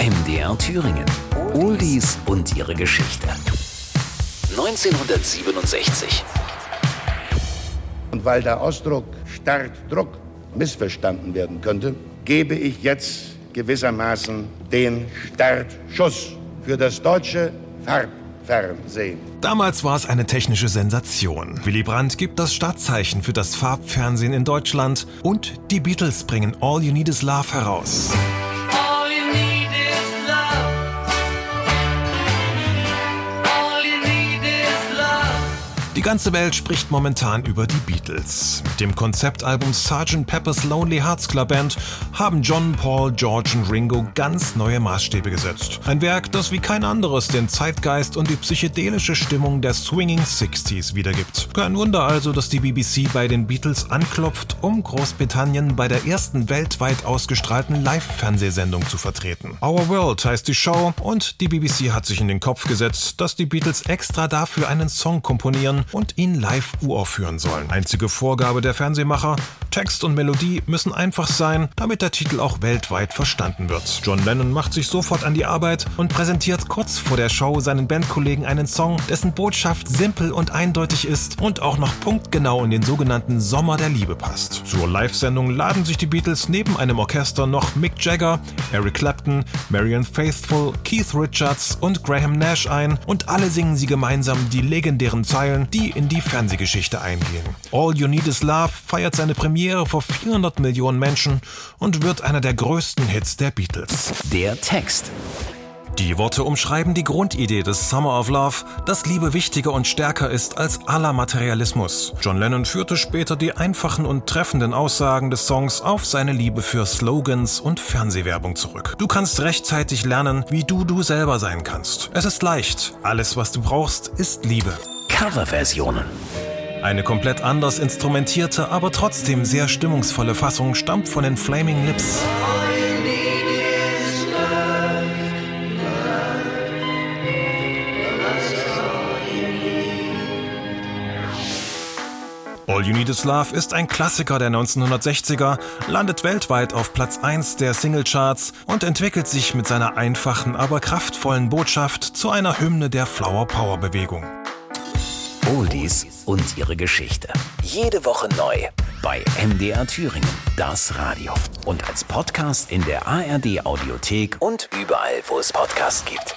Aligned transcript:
MDR 0.00 0.56
Thüringen. 0.56 1.04
Oldies 1.52 2.18
und 2.24 2.56
ihre 2.56 2.74
Geschichte. 2.74 3.28
1967. 4.48 6.24
Und 8.10 8.24
weil 8.24 8.42
der 8.42 8.62
Ausdruck 8.62 9.04
Startdruck 9.26 10.08
missverstanden 10.54 11.34
werden 11.34 11.60
könnte, 11.60 11.94
gebe 12.24 12.54
ich 12.54 12.82
jetzt 12.82 13.36
gewissermaßen 13.52 14.48
den 14.72 15.04
Startschuss 15.34 16.32
für 16.62 16.78
das 16.78 17.02
deutsche 17.02 17.52
Farbfernsehen. 17.84 19.18
Damals 19.42 19.84
war 19.84 19.96
es 19.96 20.06
eine 20.06 20.24
technische 20.24 20.68
Sensation. 20.68 21.60
Willy 21.64 21.82
Brandt 21.82 22.16
gibt 22.16 22.38
das 22.38 22.54
Startzeichen 22.54 23.22
für 23.22 23.34
das 23.34 23.54
Farbfernsehen 23.54 24.32
in 24.32 24.46
Deutschland 24.46 25.06
und 25.22 25.52
die 25.70 25.80
Beatles 25.80 26.24
bringen 26.24 26.56
All 26.62 26.82
You 26.82 26.94
Need 26.94 27.10
Is 27.10 27.20
Love 27.20 27.52
heraus. 27.52 28.10
Die 35.96 36.02
ganze 36.02 36.32
Welt 36.32 36.54
spricht 36.54 36.92
momentan 36.92 37.44
über 37.44 37.66
die 37.66 37.76
Beatles. 37.84 38.62
Mit 38.64 38.78
dem 38.78 38.94
Konzeptalbum 38.94 39.72
Sgt. 39.72 40.24
Pepper's 40.24 40.62
Lonely 40.62 40.98
Hearts 40.98 41.26
Club 41.26 41.48
Band 41.48 41.76
haben 42.12 42.42
John, 42.42 42.72
Paul, 42.74 43.10
George 43.10 43.50
und 43.56 43.68
Ringo 43.72 44.06
ganz 44.14 44.54
neue 44.54 44.78
Maßstäbe 44.78 45.30
gesetzt. 45.30 45.80
Ein 45.86 46.00
Werk, 46.00 46.30
das 46.30 46.52
wie 46.52 46.60
kein 46.60 46.84
anderes 46.84 47.26
den 47.26 47.48
Zeitgeist 47.48 48.16
und 48.16 48.30
die 48.30 48.36
psychedelische 48.36 49.16
Stimmung 49.16 49.62
der 49.62 49.74
Swinging 49.74 50.24
Sixties 50.24 50.94
wiedergibt. 50.94 51.48
Kein 51.54 51.76
Wunder 51.76 52.04
also, 52.04 52.30
dass 52.30 52.48
die 52.48 52.60
BBC 52.60 53.12
bei 53.12 53.26
den 53.26 53.48
Beatles 53.48 53.90
anklopft, 53.90 54.58
um 54.60 54.84
Großbritannien 54.84 55.74
bei 55.74 55.88
der 55.88 56.06
ersten 56.06 56.48
weltweit 56.48 57.04
ausgestrahlten 57.04 57.82
Live-Fernsehsendung 57.82 58.86
zu 58.86 58.96
vertreten. 58.96 59.58
Our 59.60 59.88
World 59.88 60.24
heißt 60.24 60.46
die 60.46 60.54
Show 60.54 60.94
und 61.00 61.40
die 61.40 61.48
BBC 61.48 61.90
hat 61.92 62.06
sich 62.06 62.20
in 62.20 62.28
den 62.28 62.38
Kopf 62.38 62.68
gesetzt, 62.68 63.20
dass 63.20 63.34
die 63.34 63.46
Beatles 63.46 63.82
extra 63.82 64.28
dafür 64.28 64.68
einen 64.68 64.88
Song 64.88 65.20
komponieren 65.22 65.79
und 65.92 66.16
ihn 66.16 66.34
live 66.34 66.72
uraufführen 66.80 67.38
sollen. 67.38 67.70
Einzige 67.70 68.08
Vorgabe 68.08 68.60
der 68.60 68.74
Fernsehmacher, 68.74 69.36
Text 69.70 70.02
und 70.02 70.14
Melodie 70.14 70.62
müssen 70.66 70.92
einfach 70.92 71.28
sein, 71.28 71.68
damit 71.76 72.02
der 72.02 72.10
Titel 72.10 72.40
auch 72.40 72.60
weltweit 72.60 73.14
verstanden 73.14 73.68
wird. 73.68 74.00
John 74.04 74.24
Lennon 74.24 74.52
macht 74.52 74.72
sich 74.72 74.88
sofort 74.88 75.22
an 75.22 75.34
die 75.34 75.44
Arbeit 75.44 75.86
und 75.96 76.12
präsentiert 76.12 76.68
kurz 76.68 76.98
vor 76.98 77.16
der 77.16 77.28
Show 77.28 77.60
seinen 77.60 77.86
Bandkollegen 77.86 78.44
einen 78.46 78.66
Song, 78.66 78.96
dessen 79.08 79.32
Botschaft 79.32 79.86
simpel 79.88 80.32
und 80.32 80.50
eindeutig 80.50 81.06
ist 81.06 81.40
und 81.40 81.62
auch 81.62 81.78
noch 81.78 81.98
punktgenau 82.00 82.64
in 82.64 82.70
den 82.70 82.82
sogenannten 82.82 83.40
Sommer 83.40 83.76
der 83.76 83.90
Liebe 83.90 84.16
passt. 84.16 84.66
Zur 84.66 84.88
Live-Sendung 84.88 85.50
laden 85.50 85.84
sich 85.84 85.96
die 85.96 86.06
Beatles 86.06 86.48
neben 86.48 86.76
einem 86.76 86.98
Orchester 86.98 87.46
noch 87.46 87.76
Mick 87.76 87.92
Jagger, 88.04 88.40
Eric 88.72 88.94
Clapton, 88.94 89.44
Marian 89.68 90.04
Faithfull, 90.04 90.72
Keith 90.84 91.14
Richards 91.14 91.78
und 91.80 92.02
Graham 92.02 92.32
Nash 92.32 92.66
ein 92.66 92.98
und 93.06 93.28
alle 93.28 93.50
singen 93.50 93.76
sie 93.76 93.86
gemeinsam 93.86 94.50
die 94.50 94.62
legendären 94.62 95.24
Zeilen, 95.24 95.69
die 95.70 95.90
in 95.90 96.08
die 96.08 96.20
Fernsehgeschichte 96.20 97.00
eingehen. 97.00 97.44
All 97.72 97.96
You 97.96 98.08
Need 98.08 98.26
Is 98.26 98.42
Love 98.42 98.70
feiert 98.86 99.16
seine 99.16 99.34
Premiere 99.34 99.86
vor 99.86 100.02
400 100.02 100.60
Millionen 100.60 100.98
Menschen 100.98 101.40
und 101.78 102.02
wird 102.02 102.22
einer 102.22 102.40
der 102.40 102.54
größten 102.54 103.06
Hits 103.06 103.36
der 103.36 103.50
Beatles. 103.50 104.12
Der 104.32 104.60
Text. 104.60 105.10
Die 105.98 106.16
Worte 106.16 106.44
umschreiben 106.44 106.94
die 106.94 107.04
Grundidee 107.04 107.62
des 107.62 107.90
Summer 107.90 108.18
of 108.18 108.28
Love, 108.30 108.64
dass 108.86 109.04
Liebe 109.06 109.34
wichtiger 109.34 109.72
und 109.72 109.86
stärker 109.86 110.30
ist 110.30 110.56
als 110.56 110.86
aller 110.86 111.12
Materialismus. 111.12 112.14
John 112.22 112.38
Lennon 112.38 112.64
führte 112.64 112.96
später 112.96 113.36
die 113.36 113.56
einfachen 113.56 114.06
und 114.06 114.26
treffenden 114.26 114.72
Aussagen 114.72 115.30
des 115.30 115.46
Songs 115.46 115.82
auf 115.82 116.06
seine 116.06 116.32
Liebe 116.32 116.62
für 116.62 116.86
Slogans 116.86 117.60
und 117.60 117.80
Fernsehwerbung 117.80 118.56
zurück. 118.56 118.94
Du 118.98 119.08
kannst 119.08 119.40
rechtzeitig 119.40 120.04
lernen, 120.06 120.44
wie 120.48 120.64
du 120.64 120.84
du 120.84 121.02
selber 121.02 121.38
sein 121.38 121.64
kannst. 121.64 122.10
Es 122.14 122.24
ist 122.24 122.42
leicht. 122.42 122.94
Alles, 123.02 123.36
was 123.36 123.52
du 123.52 123.60
brauchst, 123.60 124.08
ist 124.08 124.46
Liebe. 124.46 124.72
Coverversionen. 125.20 126.06
Eine 126.82 127.02
komplett 127.02 127.42
anders 127.42 127.78
instrumentierte, 127.78 128.70
aber 128.70 128.90
trotzdem 128.90 129.44
sehr 129.44 129.68
stimmungsvolle 129.68 130.34
Fassung 130.34 130.74
stammt 130.74 131.10
von 131.10 131.24
den 131.24 131.36
Flaming 131.36 131.84
Lips. 131.84 132.22
All 142.66 142.82
you 142.86 142.94
need 142.94 143.10
is 143.10 143.24
love. 143.24 143.54
Ist 143.54 143.74
ein 143.74 143.88
Klassiker 143.88 144.38
der 144.38 144.48
1960er, 144.48 145.58
landet 145.88 146.24
weltweit 146.24 146.72
auf 146.72 146.94
Platz 146.94 147.18
1 147.18 147.56
der 147.56 147.74
Singlecharts 147.74 148.54
und 148.64 148.84
entwickelt 148.84 149.28
sich 149.28 149.54
mit 149.54 149.66
seiner 149.66 149.98
einfachen, 149.98 150.56
aber 150.56 150.80
kraftvollen 150.80 151.50
Botschaft 151.50 152.04
zu 152.04 152.30
einer 152.30 152.58
Hymne 152.58 152.88
der 152.88 153.04
Flower 153.04 153.46
Power 153.46 153.76
Bewegung. 153.76 154.39
Oldies 155.50 156.06
und 156.26 156.56
ihre 156.56 156.76
Geschichte. 156.76 157.28
Jede 157.62 158.04
Woche 158.04 158.28
neu 158.36 158.68
bei 159.02 159.24
MDR 159.44 159.84
Thüringen, 159.84 160.28
das 160.56 160.94
Radio. 160.96 161.34
Und 161.66 161.88
als 161.88 162.04
Podcast 162.04 162.70
in 162.70 162.84
der 162.84 163.08
ARD 163.08 163.66
Audiothek 163.66 164.36
und 164.38 164.68
überall, 164.80 165.22
wo 165.26 165.40
es 165.40 165.52
Podcasts 165.52 166.04
gibt. 166.04 166.36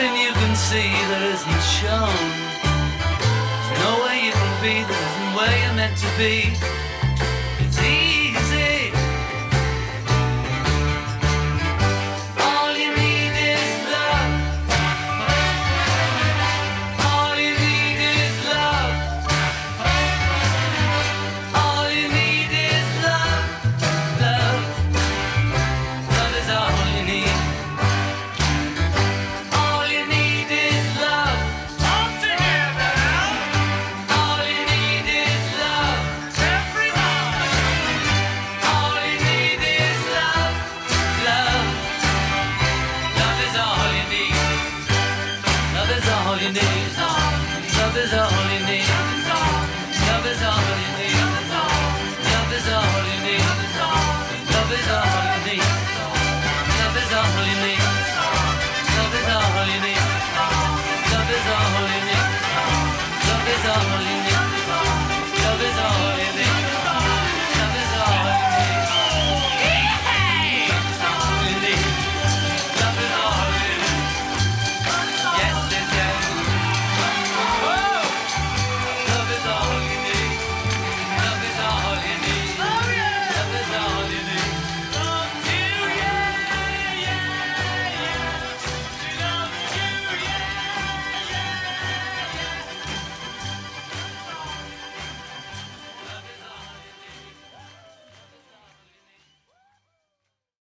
Nothing 0.00 0.22
you 0.22 0.32
can 0.32 0.56
see 0.56 0.88
that 1.12 1.22
isn't 1.28 1.62
shown. 1.76 2.24
There's 3.68 3.80
no 3.84 4.00
way 4.00 4.24
you 4.24 4.32
can 4.32 4.54
be 4.64 4.80
that 4.80 4.96
isn't 4.96 5.30
where 5.36 5.52
you're 5.60 5.76
meant 5.76 5.96
to 6.00 6.08
be. 6.16 6.89